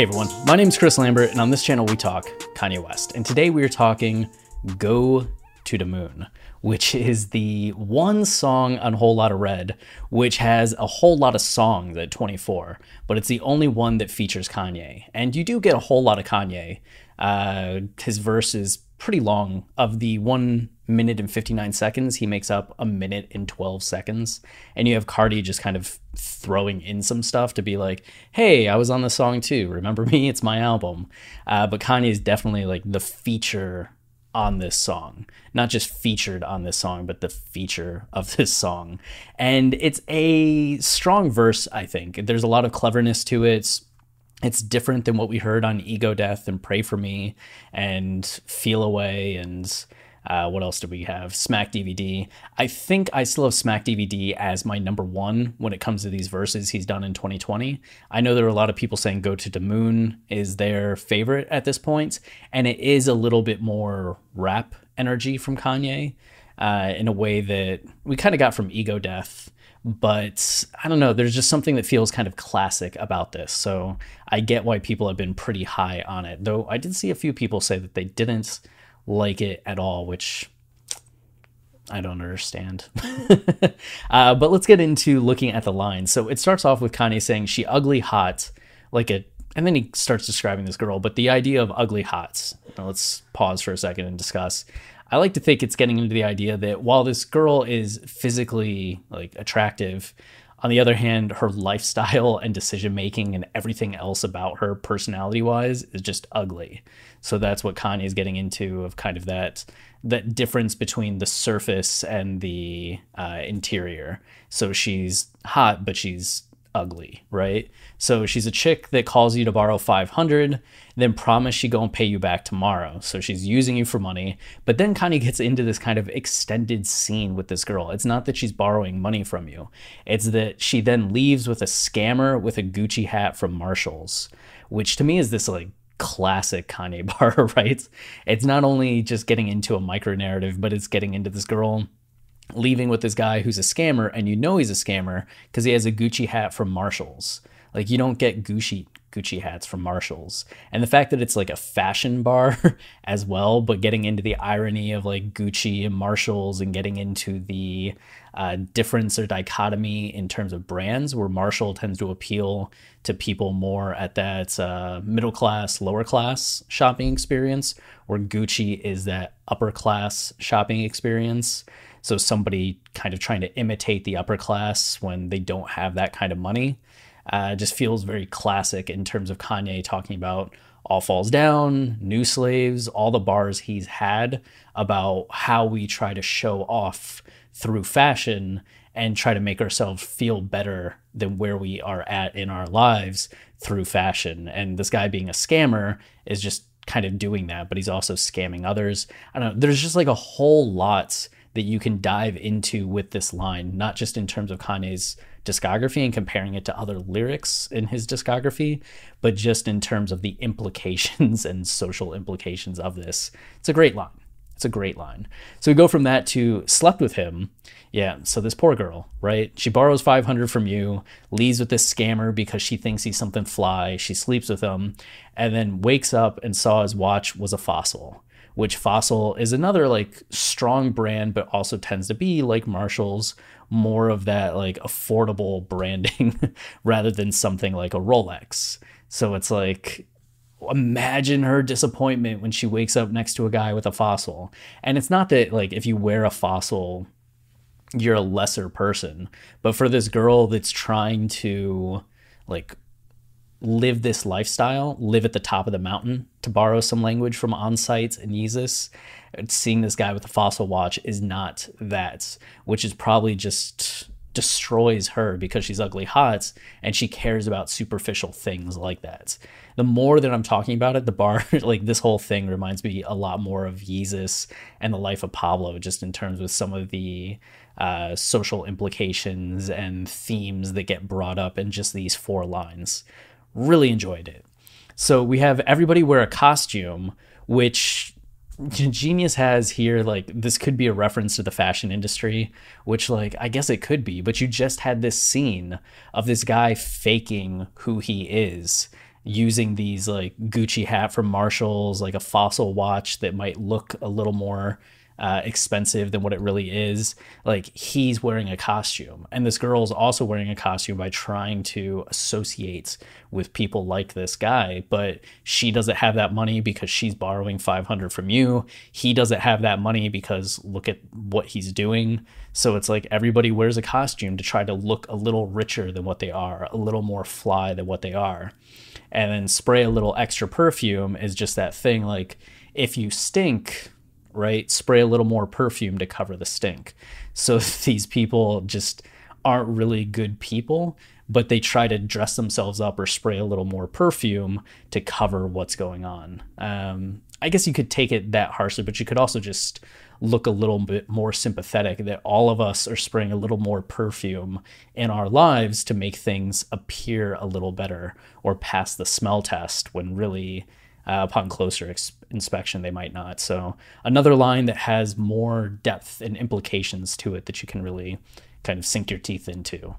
[0.00, 2.24] Hey everyone, my name is Chris Lambert, and on this channel we talk
[2.54, 3.12] Kanye West.
[3.14, 4.30] And today we are talking
[4.78, 5.26] Go
[5.64, 6.26] to the Moon,
[6.62, 9.76] which is the one song on Whole Lotta Red,
[10.08, 14.10] which has a whole lot of songs at 24, but it's the only one that
[14.10, 15.04] features Kanye.
[15.12, 16.80] And you do get a whole lot of Kanye.
[17.18, 19.64] Uh, his verse is pretty long.
[19.76, 24.40] Of the one minute and 59 seconds, he makes up a minute and 12 seconds.
[24.76, 28.68] And you have Carti just kind of throwing in some stuff to be like, hey,
[28.68, 29.68] I was on the song too.
[29.68, 30.28] Remember me?
[30.28, 31.08] It's my album.
[31.46, 33.90] Uh, but Kanye is definitely like the feature
[34.32, 35.26] on this song.
[35.54, 39.00] Not just featured on this song, but the feature of this song.
[39.38, 42.26] And it's a strong verse, I think.
[42.26, 43.56] There's a lot of cleverness to it.
[43.56, 43.84] It's
[44.42, 47.34] it's different than what we heard on Ego Death and Pray for Me
[47.72, 49.84] and Feel a Way and
[50.26, 51.34] uh, what else do we have?
[51.34, 52.28] Smack DVD.
[52.58, 56.10] I think I still have Smack DVD as my number one when it comes to
[56.10, 57.80] these verses he's done in 2020.
[58.10, 60.94] I know there are a lot of people saying Go to the Moon is their
[60.94, 62.20] favorite at this point,
[62.52, 66.14] and it is a little bit more rap energy from Kanye
[66.58, 69.50] uh, in a way that we kind of got from Ego Death
[69.84, 71.12] but I don't know.
[71.12, 73.52] There's just something that feels kind of classic about this.
[73.52, 76.44] So I get why people have been pretty high on it.
[76.44, 78.60] Though I did see a few people say that they didn't
[79.06, 80.50] like it at all, which
[81.90, 82.88] I don't understand.
[84.10, 86.12] uh, but let's get into looking at the lines.
[86.12, 88.50] So it starts off with Kanye saying, She ugly hot,
[88.92, 89.24] like a.
[89.56, 92.54] And then he starts describing this girl, but the idea of ugly hots.
[92.78, 94.64] Now let's pause for a second and discuss.
[95.10, 99.00] I like to think it's getting into the idea that while this girl is physically
[99.10, 100.14] like attractive,
[100.62, 105.42] on the other hand, her lifestyle and decision making and everything else about her personality
[105.42, 106.82] wise is just ugly.
[107.22, 109.64] So that's what Kanye is getting into of kind of that
[110.02, 114.22] that difference between the surface and the uh, interior.
[114.48, 117.70] So she's hot, but she's ugly, right?
[117.98, 120.60] So she's a chick that calls you to borrow 500,
[120.96, 122.98] then promise she to pay you back tomorrow.
[123.00, 126.86] So she's using you for money, but then of gets into this kind of extended
[126.86, 127.90] scene with this girl.
[127.90, 129.68] It's not that she's borrowing money from you.
[130.06, 134.28] It's that she then leaves with a scammer with a Gucci hat from Marshalls,
[134.68, 137.86] which to me is this like classic Kanye bar, right?
[138.26, 141.88] It's not only just getting into a micro narrative, but it's getting into this girl
[142.54, 145.72] leaving with this guy who's a scammer and you know he's a scammer because he
[145.72, 147.40] has a Gucci hat from Marshalls.
[147.74, 150.44] Like you don't get Gucci Gucci hats from Marshalls.
[150.70, 152.56] And the fact that it's like a fashion bar
[153.04, 157.40] as well, but getting into the irony of like Gucci and Marshalls and getting into
[157.40, 157.94] the
[158.34, 162.70] uh, difference or dichotomy in terms of brands, where Marshall tends to appeal
[163.02, 167.74] to people more at that uh, middle class, lower class shopping experience,
[168.06, 171.64] where Gucci is that upper class shopping experience.
[172.02, 176.12] So somebody kind of trying to imitate the upper class when they don't have that
[176.12, 176.78] kind of money
[177.32, 182.24] uh, just feels very classic in terms of Kanye talking about All Falls Down, New
[182.24, 184.42] Slaves, all the bars he's had
[184.74, 187.22] about how we try to show off
[187.52, 188.62] through fashion
[188.94, 193.28] and try to make ourselves feel better than where we are at in our lives
[193.58, 194.48] through fashion.
[194.48, 198.14] And this guy being a scammer is just kind of doing that, but he's also
[198.14, 199.06] scamming others.
[199.32, 199.60] I don't know.
[199.60, 203.96] There's just like a whole lot that you can dive into with this line, not
[203.96, 208.82] just in terms of Kanye's discography and comparing it to other lyrics in his discography,
[209.20, 213.30] but just in terms of the implications and social implications of this.
[213.58, 214.10] It's a great line.
[214.54, 215.26] It's a great line.
[215.58, 217.50] So we go from that to slept with him.
[217.92, 219.50] Yeah, so this poor girl, right?
[219.58, 223.96] She borrows 500 from you, leaves with this scammer because she thinks he's something fly.
[223.96, 224.96] She sleeps with him
[225.34, 228.22] and then wakes up and saw his watch was a fossil
[228.60, 233.34] which Fossil is another like strong brand, but also tends to be like Marshall's
[233.70, 236.54] more of that like affordable branding
[236.84, 238.76] rather than something like a Rolex.
[239.08, 240.06] So it's like
[240.70, 244.52] imagine her disappointment when she wakes up next to a guy with a fossil.
[244.84, 247.06] And it's not that like if you wear a fossil
[247.94, 249.30] you're a lesser person,
[249.62, 252.04] but for this girl that's trying to
[252.46, 252.76] like
[253.60, 257.52] live this lifestyle, live at the top of the mountain, to borrow some language from
[257.52, 258.90] On Sight and Yeezus.
[259.48, 265.08] Seeing this guy with a fossil watch is not that, which is probably just destroys
[265.08, 266.52] her because she's ugly hot
[266.82, 269.36] and she cares about superficial things like that.
[269.76, 273.02] The more that I'm talking about it, the bar, like this whole thing reminds me
[273.02, 274.46] a lot more of Yeezus
[274.80, 277.38] and the life of Pablo, just in terms of some of the
[277.78, 283.04] uh, social implications and themes that get brought up in just these four lines.
[283.54, 284.44] Really enjoyed it.
[284.96, 287.12] So we have everybody wear a costume,
[287.46, 288.14] which
[288.68, 292.52] Genius has here, like, this could be a reference to the fashion industry,
[292.84, 295.78] which, like, I guess it could be, but you just had this scene
[296.12, 298.88] of this guy faking who he is
[299.24, 304.08] using these like Gucci hat from Marshalls, like a fossil watch that might look a
[304.08, 304.78] little more
[305.20, 307.14] uh, expensive than what it really is.
[307.44, 311.62] Like he's wearing a costume, and this girl is also wearing a costume by trying
[311.64, 312.96] to associate
[313.30, 314.84] with people like this guy.
[314.88, 318.64] But she doesn't have that money because she's borrowing 500 from you.
[318.90, 322.26] He doesn't have that money because look at what he's doing.
[322.52, 326.04] So it's like everybody wears a costume to try to look a little richer than
[326.04, 328.52] what they are, a little more fly than what they are.
[329.12, 332.38] And then spray a little extra perfume is just that thing like
[332.74, 333.90] if you stink,
[334.32, 334.70] right?
[334.70, 336.94] Spray a little more perfume to cover the stink.
[337.34, 339.02] So these people just
[339.44, 340.96] aren't really good people,
[341.28, 345.46] but they try to dress themselves up or spray a little more perfume to cover
[345.46, 346.42] what's going on.
[346.58, 349.80] Um, I guess you could take it that harshly, but you could also just
[350.20, 353.80] look a little bit more sympathetic that all of us are spraying a little more
[353.80, 354.60] perfume
[354.94, 359.94] in our lives to make things appear a little better or pass the smell test
[359.94, 360.66] when really
[361.06, 363.40] uh, upon closer ex- inspection, they might not.
[363.40, 368.18] So, another line that has more depth and implications to it that you can really
[368.62, 369.94] kind of sink your teeth into,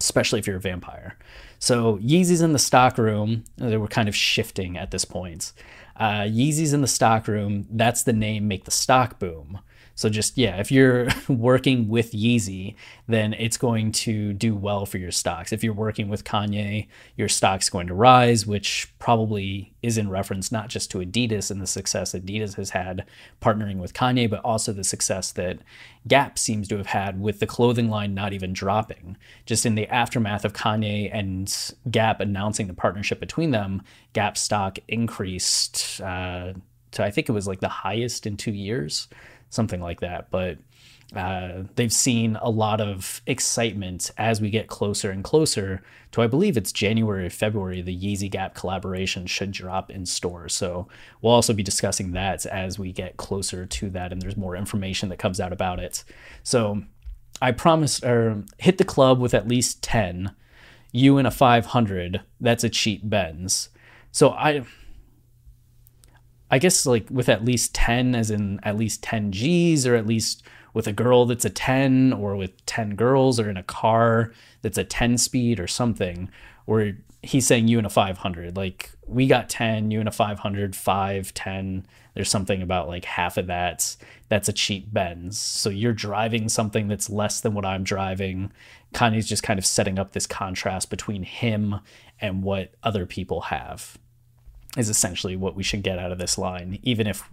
[0.00, 1.18] especially if you're a vampire.
[1.58, 3.44] So, Yeezy's in the stock room.
[3.56, 5.52] They were kind of shifting at this point.
[5.96, 7.66] Uh, Yeezy's in the stock room.
[7.70, 9.60] That's the name, make the stock boom.
[9.96, 12.74] So just yeah, if you're working with Yeezy,
[13.06, 15.52] then it's going to do well for your stocks.
[15.52, 20.50] If you're working with Kanye, your stock's going to rise, which probably is in reference
[20.50, 23.04] not just to Adidas and the success Adidas has had
[23.40, 25.58] partnering with Kanye, but also the success that
[26.08, 29.16] Gap seems to have had with the clothing line not even dropping.
[29.46, 33.82] Just in the aftermath of Kanye and Gap announcing the partnership between them,
[34.12, 36.54] Gap stock increased uh,
[36.94, 39.08] to I think it was like the highest in two years
[39.54, 40.30] something like that.
[40.30, 40.58] But
[41.14, 46.26] uh, they've seen a lot of excitement as we get closer and closer to, I
[46.26, 50.54] believe it's January or February, the Yeezy Gap collaboration should drop in stores.
[50.54, 50.88] So
[51.20, 55.08] we'll also be discussing that as we get closer to that and there's more information
[55.10, 56.04] that comes out about it.
[56.42, 56.82] So
[57.40, 60.34] I promised, or hit the club with at least 10.
[60.90, 63.68] You in a 500, that's a cheap Benz.
[64.10, 64.64] So I
[66.54, 70.06] I guess like with at least 10 as in at least 10 G's or at
[70.06, 74.32] least with a girl that's a 10 or with 10 girls or in a car
[74.62, 76.30] that's a 10 speed or something
[76.66, 80.76] where he's saying you in a 500 like we got 10 you in a 500
[80.76, 83.96] 5 10 there's something about like half of that
[84.28, 85.36] that's a cheap benz.
[85.36, 88.52] So you're driving something that's less than what i'm driving.
[88.94, 91.80] Kanye's just kind of setting up this contrast between him
[92.20, 93.98] and what other people have
[94.76, 97.28] is essentially what we should get out of this line, even if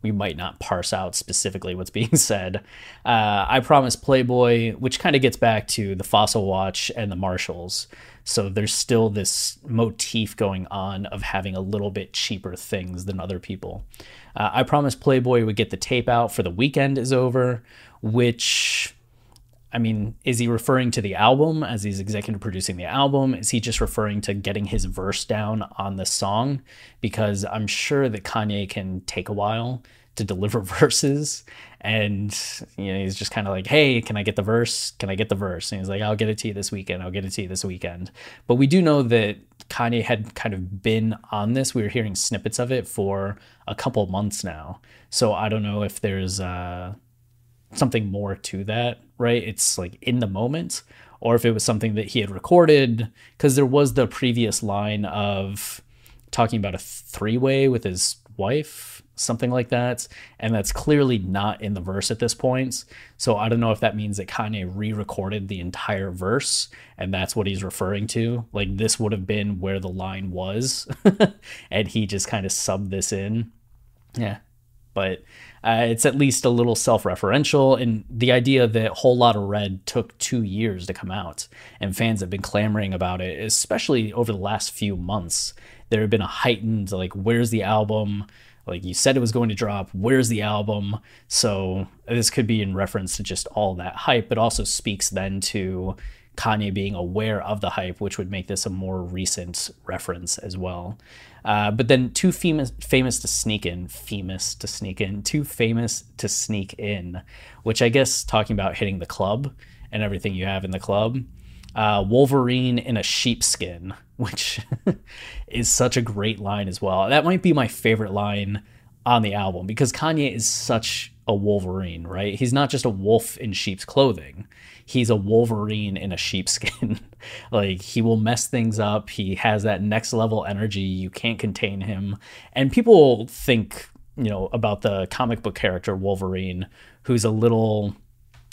[0.00, 2.56] we might not parse out specifically what's being said.
[3.04, 7.16] Uh, I promise Playboi, which kind of gets back to the Fossil Watch and the
[7.16, 7.88] Marshalls.
[8.24, 13.18] So there's still this motif going on of having a little bit cheaper things than
[13.18, 13.84] other people.
[14.36, 17.62] Uh, I promise Playboi would get the tape out for the weekend is over,
[18.02, 18.94] which
[19.72, 23.34] I mean, is he referring to the album as he's executive producing the album?
[23.34, 26.62] Is he just referring to getting his verse down on the song?
[27.00, 29.82] Because I'm sure that Kanye can take a while
[30.16, 31.44] to deliver verses.
[31.80, 32.36] And,
[32.76, 34.92] you know, he's just kind of like, hey, can I get the verse?
[34.92, 35.70] Can I get the verse?
[35.70, 37.02] And he's like, I'll get it to you this weekend.
[37.02, 38.10] I'll get it to you this weekend.
[38.46, 39.36] But we do know that
[39.68, 41.74] Kanye had kind of been on this.
[41.74, 44.80] We were hearing snippets of it for a couple months now.
[45.10, 46.94] So I don't know if there's, uh,
[47.72, 49.42] something more to that, right?
[49.42, 50.82] It's like in the moment,
[51.20, 55.04] or if it was something that he had recorded, because there was the previous line
[55.04, 55.80] of
[56.30, 60.06] talking about a three way with his wife, something like that.
[60.38, 62.84] And that's clearly not in the verse at this point.
[63.16, 67.12] So I don't know if that means that Kanye re recorded the entire verse and
[67.12, 68.46] that's what he's referring to.
[68.52, 70.86] Like this would have been where the line was,
[71.70, 73.52] and he just kind of subbed this in.
[74.16, 74.38] Yeah.
[74.94, 75.22] But
[75.64, 80.16] uh, it's at least a little self-referential, and the idea that Whole Lotta Red took
[80.18, 81.48] two years to come out,
[81.80, 85.54] and fans have been clamoring about it, especially over the last few months.
[85.90, 88.26] There have been a heightened like, "Where's the album?"
[88.66, 89.88] Like you said, it was going to drop.
[89.94, 90.98] Where's the album?
[91.26, 95.40] So this could be in reference to just all that hype, but also speaks then
[95.40, 95.96] to
[96.38, 100.56] Kanye being aware of the hype, which would make this a more recent reference as
[100.56, 100.96] well.
[101.44, 106.04] Uh, but then too famous, famous to sneak in, famous to sneak in, too famous
[106.16, 107.20] to sneak in,
[107.64, 109.52] which I guess talking about hitting the club
[109.90, 111.18] and everything you have in the club.
[111.74, 114.60] Uh, Wolverine in a sheepskin, which
[115.48, 117.08] is such a great line as well.
[117.08, 118.62] That might be my favorite line
[119.04, 122.34] on the album because Kanye is such a Wolverine, right?
[122.34, 124.46] He's not just a wolf in sheep's clothing.
[124.88, 126.98] He's a Wolverine in a sheepskin.
[127.52, 129.10] like he will mess things up.
[129.10, 130.80] He has that next level energy.
[130.80, 132.16] You can't contain him.
[132.54, 136.68] And people think, you know, about the comic book character Wolverine,
[137.02, 137.96] who's a little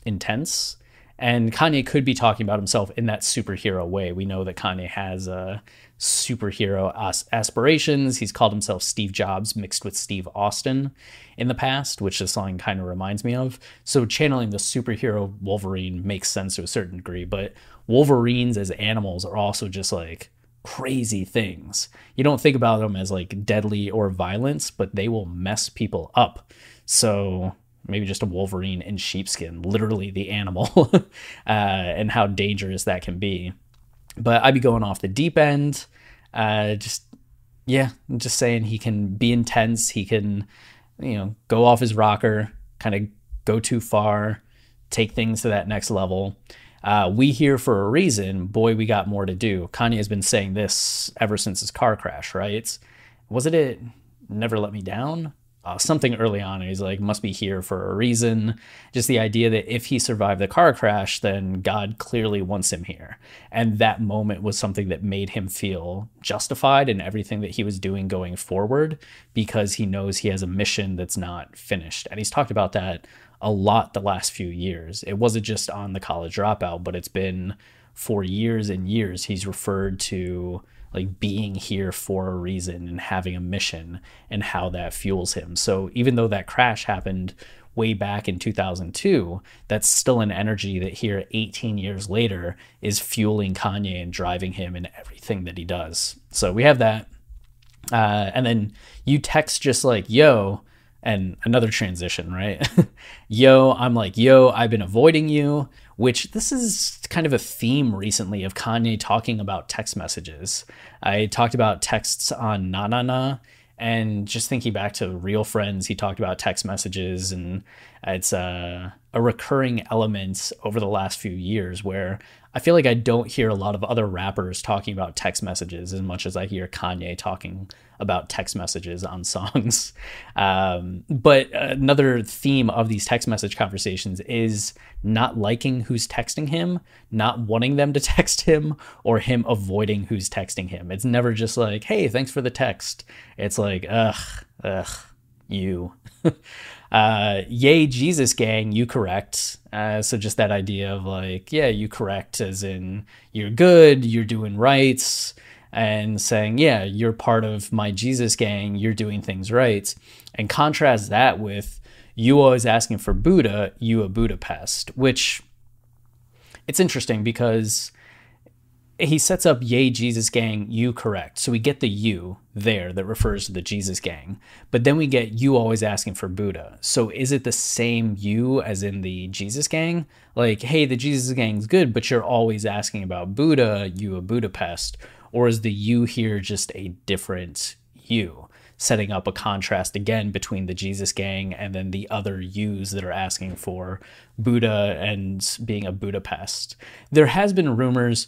[0.06, 0.76] intense.
[1.18, 4.12] And Kanye could be talking about himself in that superhero way.
[4.12, 5.64] We know that Kanye has a
[5.98, 6.94] superhero
[7.32, 8.18] aspirations.
[8.18, 10.92] He's called himself Steve Jobs mixed with Steve Austin
[11.38, 13.60] in the past, which this song kind of reminds me of.
[13.86, 17.54] So channeling the superhero Wolverine makes sense to a certain degree, but
[17.88, 20.32] Wolverines as animals are also just like
[20.64, 21.88] crazy things.
[22.16, 26.12] You don't think about them as like deadly or violence, but they will mess people
[26.14, 26.52] up.
[26.86, 27.56] So
[27.88, 31.04] maybe just a Wolverine in sheepskin, literally the animal, uh,
[31.48, 33.54] and how dangerous that can be
[34.18, 35.86] but I'd be going off the deep end.
[36.34, 37.04] Uh, just
[37.66, 39.90] yeah, just saying he can be intense.
[39.90, 40.48] He can,
[41.00, 43.02] you know, go off his rocker, kind of
[43.46, 44.42] go too far,
[44.90, 46.38] take things to that next level.
[46.84, 48.46] Uh, we here for a reason.
[48.46, 49.70] Boy, we got more to do.
[49.74, 52.54] Kanye has been saying this ever since his car crash, right?
[52.54, 52.80] It's,
[53.28, 53.80] Was it it?
[54.30, 55.34] Never let me down
[55.66, 56.62] uh, something early on.
[56.62, 58.60] And he's like, must be here for a reason.
[58.94, 62.84] Just the idea that if he survived the car crash, then God clearly wants him
[62.84, 63.18] here.
[63.52, 67.80] And that moment was something that made him feel justified in everything that he was
[67.80, 69.00] doing going forward
[69.34, 72.08] because he knows he has a mission that's not finished.
[72.12, 73.08] And he's talked about that
[73.42, 75.04] a lot the last few years.
[75.04, 77.56] It wasn't just on the college dropout, but it's been
[77.94, 79.26] for years and years.
[79.26, 80.62] He's referred to
[80.94, 84.00] like being here for a reason and having a mission
[84.30, 85.56] and how that fuels him.
[85.56, 87.34] So even though that crash happened
[87.76, 93.54] way back in 2002, that's still an energy that here 18 years later is fueling
[93.54, 96.18] Kanye and driving him in everything that he does.
[96.32, 97.08] So we have that.
[97.92, 98.74] Uh, and then
[99.04, 100.62] you text just like, yo,
[101.04, 102.68] and another transition, right?
[103.28, 107.96] yo, I'm like, yo, I've been avoiding you which this is kind of a theme
[107.96, 110.66] recently of Kanye talking about text messages.
[111.02, 113.38] I talked about texts on Nah Nah Nah,
[113.78, 117.64] and just thinking back to real friends, he talked about text messages, and
[118.06, 122.20] it's a, a recurring element over the last few years where
[122.54, 125.92] I feel like I don't hear a lot of other rappers talking about text messages
[125.94, 127.70] as much as I hear Kanye talking
[128.00, 129.92] about text messages on songs.
[130.36, 136.80] Um, but another theme of these text message conversations is not liking who's texting him,
[137.12, 140.92] not wanting them to text him, or him avoiding who's texting him.
[140.92, 143.04] It's never just like, hey, thanks for the text.
[143.38, 144.16] It's like, ugh,
[144.64, 144.90] ugh,
[145.50, 145.94] you.
[146.92, 149.58] uh, yay, Jesus gang, you correct.
[149.72, 154.24] Uh, so just that idea of like, yeah, you correct, as in you're good, you're
[154.24, 155.34] doing rights
[155.72, 159.94] and saying, yeah, you're part of my Jesus gang, you're doing things right.
[160.34, 161.82] And contrast that with
[162.16, 165.44] you always asking for Buddha, you a Budapest, which
[166.68, 167.92] it's interesting because
[168.98, 173.06] he sets up yay jesus gang you correct so we get the you there that
[173.06, 174.40] refers to the jesus gang
[174.72, 178.62] but then we get you always asking for buddha so is it the same you
[178.62, 183.04] as in the jesus gang like hey the jesus gang's good but you're always asking
[183.04, 184.98] about buddha you a budapest
[185.36, 188.48] or is the you here just a different you?
[188.78, 193.04] Setting up a contrast again between the Jesus gang and then the other yous that
[193.04, 194.00] are asking for
[194.38, 196.78] Buddha and being a Budapest.
[197.12, 198.28] There has been rumors,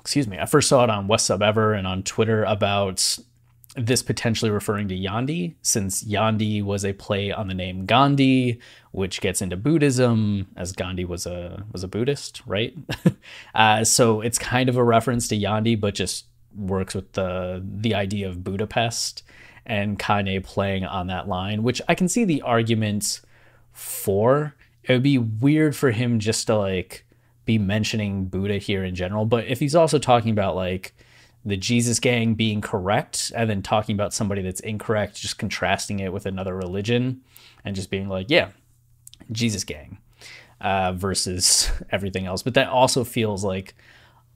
[0.00, 3.18] excuse me, I first saw it on WestSubEver and on Twitter about
[3.74, 9.20] this potentially referring to Yandi, since Yandi was a play on the name Gandhi, which
[9.20, 12.76] gets into Buddhism, as Gandhi was a was a Buddhist, right?
[13.54, 17.94] uh, so it's kind of a reference to Yandi, but just works with the the
[17.94, 19.22] idea of Budapest
[19.64, 23.22] and Kanye playing on that line, which I can see the arguments
[23.72, 24.54] for.
[24.84, 27.06] It would be weird for him just to like
[27.44, 30.94] be mentioning Buddha here in general, but if he's also talking about like
[31.44, 36.12] the Jesus gang being correct and then talking about somebody that's incorrect, just contrasting it
[36.12, 37.20] with another religion
[37.64, 38.50] and just being like, yeah,
[39.32, 39.98] Jesus gang
[40.60, 42.42] uh, versus everything else.
[42.42, 43.74] But that also feels like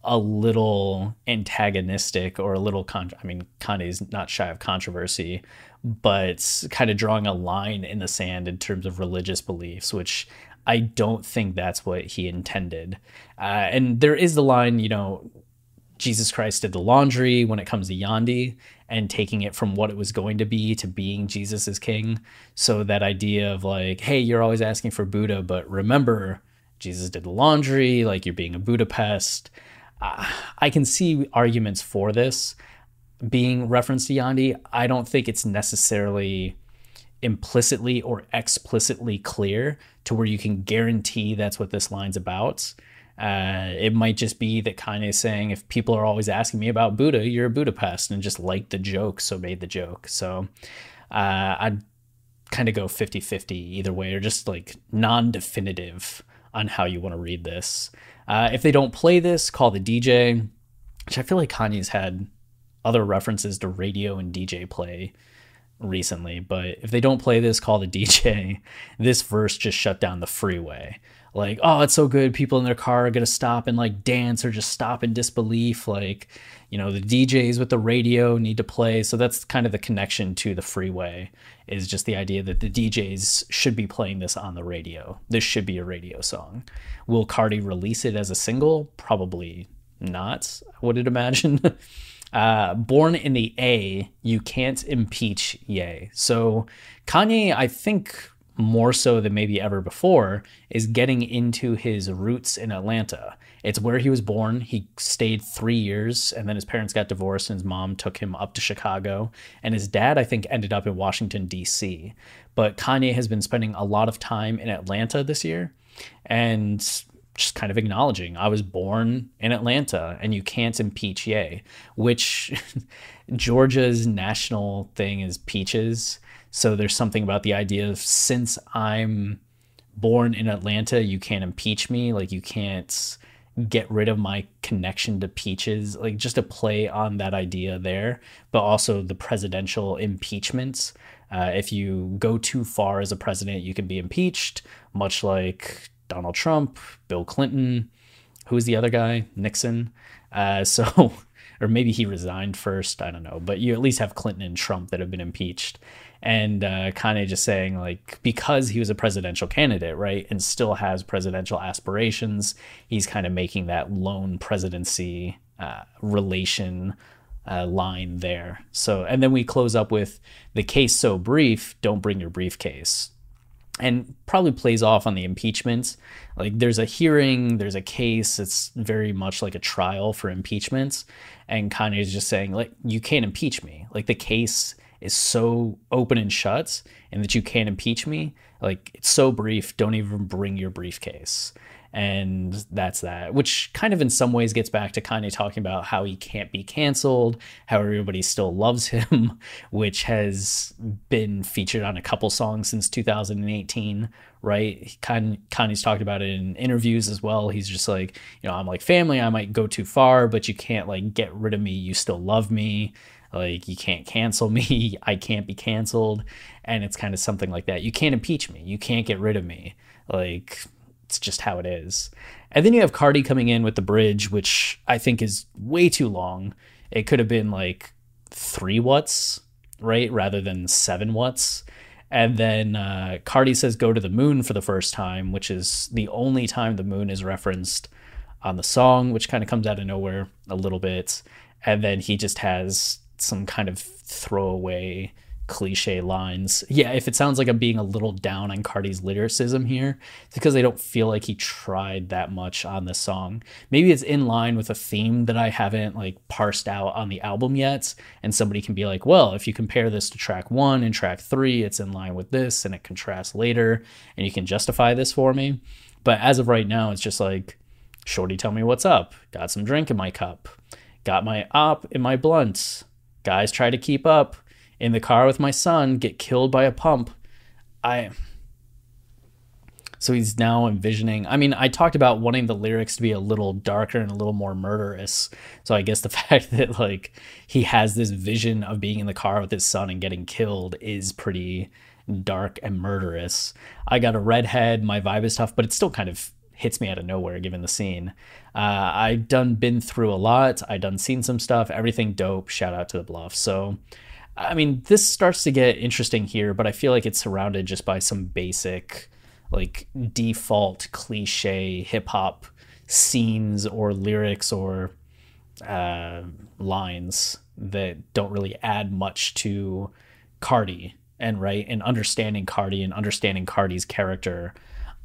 [0.03, 5.43] a little antagonistic or a little, con- I mean, Kanye's not shy of controversy,
[5.85, 10.29] but kind of drawing a line in the sand in terms of religious beliefs, which
[10.67, 12.99] I don't think that's what he intended.
[13.39, 15.31] Uh, and there is the line, you know,
[15.99, 18.57] Jesus Christ did the laundry when it comes to Yandi
[18.89, 22.21] and taking it from what it was going to be to being Jesus king.
[22.55, 26.43] So that idea of like, hey, you're always asking for Buddha, but remember,
[26.79, 29.51] Jesus did the laundry, like you're being a Budapest.
[30.01, 30.27] Uh,
[30.59, 32.55] I can see arguments for this
[33.27, 34.61] being referenced to Yandi.
[34.73, 36.57] I don't think it's necessarily
[37.23, 42.75] implicitly or explicitly clear to where you can guarantee that's what this line's about.
[43.19, 46.69] Uh, it might just be that Kanye is saying, if people are always asking me
[46.69, 50.07] about Buddha, you're a Budapest, and just liked the joke, so made the joke.
[50.07, 50.49] So
[51.11, 51.83] uh, I'd
[52.51, 57.01] kind of go 50 50 either way, or just like non definitive on how you
[57.01, 57.91] want to read this.
[58.29, 60.49] Uh, if they don't play this, call the DJ,
[61.07, 62.27] which I feel like Kanye's had
[62.85, 65.13] other references to radio and DJ play
[65.81, 66.41] recently.
[66.41, 68.61] But if they don't play this, call the DJ.
[68.99, 71.01] This verse just shut down the freeway.
[71.35, 72.33] Like, oh, it's so good.
[72.33, 75.87] People in their car are gonna stop and like dance or just stop in disbelief.
[75.87, 76.29] Like,
[76.71, 79.03] you know, the DJs with the radio need to play.
[79.03, 81.31] So that's kind of the connection to the freeway
[81.67, 85.21] is just the idea that the DJs should be playing this on the radio.
[85.29, 86.65] This should be a radio song.
[87.07, 88.91] Will Carti release it as a single?
[88.97, 89.69] Probably
[90.01, 91.61] not, I would imagine.
[92.37, 96.11] Uh, born in the A, you can't impeach Ye.
[96.13, 96.67] So
[97.07, 102.73] Kanye, I think more so than maybe ever before, is getting into his roots in
[102.73, 103.39] Atlanta.
[103.65, 104.61] It's where he was born.
[104.61, 108.37] He stayed three years, and then his parents got divorced, and his mom took him
[108.37, 109.31] up to Chicago.
[109.63, 112.13] And his dad, I think, ended up in Washington, D.C.
[112.55, 115.73] But Kanye has been spending a lot of time in Atlanta this year.
[116.27, 116.87] And
[117.37, 121.63] just kind of acknowledging I was born in Atlanta and you can't impeach Ye,
[121.95, 122.53] which
[123.37, 126.19] Georgia's national thing is peaches.
[126.51, 129.41] So there's something about the idea of since I'm
[129.97, 132.13] born in Atlanta, you can't impeach me.
[132.13, 133.19] Like you can't
[133.69, 135.97] get rid of my connection to peaches.
[135.97, 138.21] Like just a play on that idea there,
[138.53, 140.93] but also the presidential impeachments.
[141.31, 144.63] Uh, if you go too far as a president, you can be impeached,
[144.93, 147.91] much like Donald Trump, Bill Clinton,
[148.49, 149.27] who's the other guy?
[149.35, 149.93] Nixon.
[150.33, 151.13] Uh, so,
[151.61, 153.03] or maybe he resigned first.
[153.03, 153.41] I don't know.
[153.45, 155.79] But you at least have Clinton and Trump that have been impeached.
[156.23, 160.75] And uh, Kanye just saying, like, because he was a presidential candidate, right, and still
[160.75, 162.55] has presidential aspirations,
[162.89, 166.95] he's kind of making that lone presidency uh, relation
[167.49, 168.65] uh, line there.
[168.73, 170.19] So, and then we close up with
[170.55, 173.11] the case so brief, don't bring your briefcase
[173.79, 175.97] and probably plays off on the impeachments.
[176.37, 178.39] Like there's a hearing, there's a case.
[178.39, 181.05] It's very much like a trial for impeachments,
[181.49, 183.87] and Kanye is just saying like you can't impeach me.
[183.93, 188.35] Like the case is so open and shut, and that you can't impeach me.
[188.63, 189.77] Like it's so brief.
[189.77, 191.53] Don't even bring your briefcase
[191.97, 195.87] and that's that which kind of in some ways gets back to Kanye talking about
[195.87, 199.39] how he can't be canceled how everybody still loves him
[199.71, 200.75] which has
[201.09, 204.11] been featured on a couple songs since 2018
[204.43, 204.97] right?
[205.01, 207.49] Kanye's talked about it in interviews as well.
[207.49, 210.55] He's just like you know I'm like family I might go too far but you
[210.55, 212.93] can't like get rid of me you still love me
[213.33, 216.25] like you can't cancel me i can't be canceled.
[216.63, 217.83] And it's kind of something like that.
[217.83, 219.77] You can't impeach me you can't get rid of me
[220.13, 220.67] like
[221.07, 222.11] it's just how it is.
[222.53, 225.89] And then you have Carti coming in with the bridge, which I think is way
[225.89, 226.55] too long.
[226.91, 227.93] It could have been like
[228.31, 229.41] three watts,
[229.81, 231.65] right, rather than seven watts.
[232.11, 235.89] And then uh, Carti says go to the moon for the first time, which is
[235.93, 237.89] the only time the moon is referenced
[238.43, 241.23] on the song, which kind of comes out of nowhere a little bit.
[241.65, 245.13] And then he just has some kind of throwaway
[245.47, 246.65] cliche lines.
[246.69, 250.35] Yeah, if it sounds like I'm being a little down on Carti's lyricism here, it's
[250.35, 253.43] because I don't feel like he tried that much on this song.
[253.71, 257.21] Maybe it's in line with a theme that I haven't like parsed out on the
[257.21, 260.83] album yet, and somebody can be like, well, if you compare this to track one
[260.83, 263.83] and track three, it's in line with this and it contrasts later,
[264.17, 265.61] and you can justify this for me.
[266.05, 267.59] But as of right now, it's just like,
[268.05, 269.15] Shorty, tell me what's up.
[269.33, 270.49] Got some drink in my cup.
[271.03, 272.85] Got my op in my blunt.
[273.25, 274.37] Guys try to keep up
[274.79, 277.11] in the car with my son, get killed by a pump.
[277.83, 278.11] I
[279.99, 281.27] so he's now envisioning.
[281.27, 284.15] I mean, I talked about wanting the lyrics to be a little darker and a
[284.15, 285.31] little more murderous.
[285.65, 287.13] So I guess the fact that like
[287.47, 290.77] he has this vision of being in the car with his son and getting killed
[290.81, 291.71] is pretty
[292.23, 293.55] dark and murderous.
[293.89, 296.89] I got a redhead, my vibe is tough, but it still kind of hits me
[296.89, 298.13] out of nowhere given the scene.
[298.55, 300.63] Uh, I done been through a lot.
[300.69, 301.71] I've done seen some stuff.
[301.71, 302.49] Everything dope.
[302.49, 303.35] Shout out to the bluff.
[303.35, 303.79] So
[304.37, 307.85] I mean, this starts to get interesting here, but I feel like it's surrounded just
[307.85, 309.09] by some basic,
[309.51, 312.47] like default cliche hip hop
[312.87, 314.93] scenes or lyrics or
[315.67, 316.23] uh,
[316.59, 319.91] lines that don't really add much to
[320.41, 324.53] Carti and right and understanding Carti and understanding Carti's character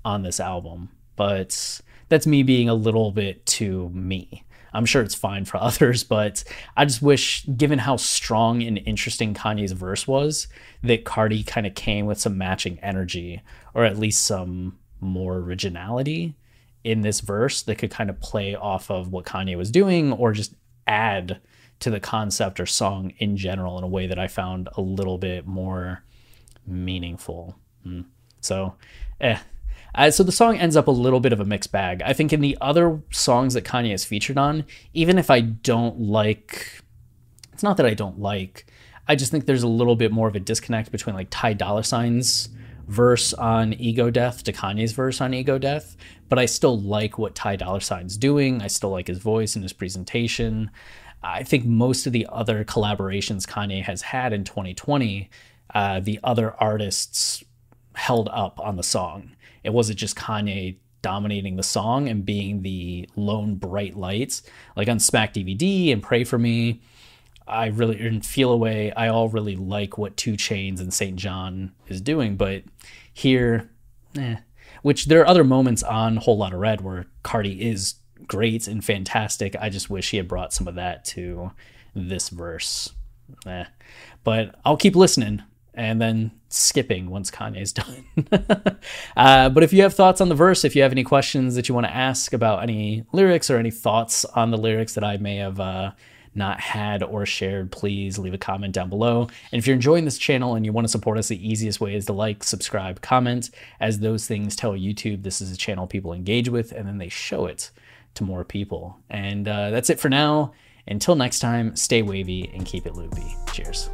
[0.04, 0.89] on this album.
[1.15, 4.44] But that's me being a little bit too me.
[4.73, 6.43] I'm sure it's fine for others, but
[6.75, 10.47] I just wish, given how strong and interesting Kanye's verse was,
[10.84, 13.41] that Carti kind of came with some matching energy
[13.73, 16.36] or at least some more originality
[16.84, 20.31] in this verse that could kind of play off of what Kanye was doing or
[20.31, 20.53] just
[20.88, 21.39] add
[21.79, 25.17] to the concept or song in general in a way that I found a little
[25.17, 26.03] bit more
[26.65, 27.55] meaningful.
[27.86, 28.05] Mm.
[28.39, 28.75] So,
[29.19, 29.39] eh.
[29.93, 32.01] Uh, so the song ends up a little bit of a mixed bag.
[32.04, 35.99] I think in the other songs that Kanye has featured on, even if I don't
[35.99, 36.82] like,
[37.54, 38.65] it's not that I don't like,
[39.08, 41.84] I just think there's a little bit more of a disconnect between like Ty Dolla
[41.84, 42.49] Sign's
[42.88, 45.95] verse on Ego Death to Kanye's verse on Ego Death,
[46.30, 48.62] but I still like what Ty Dolla Sign's doing.
[48.62, 50.71] I still like his voice and his presentation.
[51.23, 55.30] I think most of the other collaborations Kanye has had in 2020,
[55.73, 57.43] uh, the other artists
[57.93, 59.36] held up on the song.
[59.63, 64.43] It wasn't just Kanye dominating the song and being the lone bright lights.
[64.76, 66.82] Like on Smack DVD and Pray for Me,
[67.47, 71.15] I really and Feel a Way, I all really like what 2 Chainz and St.
[71.15, 72.63] John is doing, but
[73.13, 73.69] here,
[74.17, 74.38] eh.
[74.84, 77.95] Which there are other moments on Whole Lotta Red where Carti is
[78.28, 79.56] great and fantastic.
[79.60, 81.52] I just wish he had brought some of that to
[81.93, 82.89] this verse.
[83.45, 83.65] Eh.
[84.24, 88.05] But I'll keep listening and then skipping once Kanye's done.
[89.15, 91.69] uh, but if you have thoughts on the verse, if you have any questions that
[91.69, 95.17] you want to ask about any lyrics or any thoughts on the lyrics that I
[95.17, 95.91] may have uh,
[96.36, 99.23] not had or shared, please leave a comment down below.
[99.51, 101.95] And if you're enjoying this channel and you want to support us, the easiest way
[101.95, 106.13] is to like, subscribe, comment, as those things tell YouTube this is a channel people
[106.13, 107.71] engage with, and then they show it
[108.15, 108.97] to more people.
[109.10, 110.53] And uh, that's it for now.
[110.88, 113.36] Until next time, stay wavy and keep it loopy.
[113.53, 113.89] Cheers.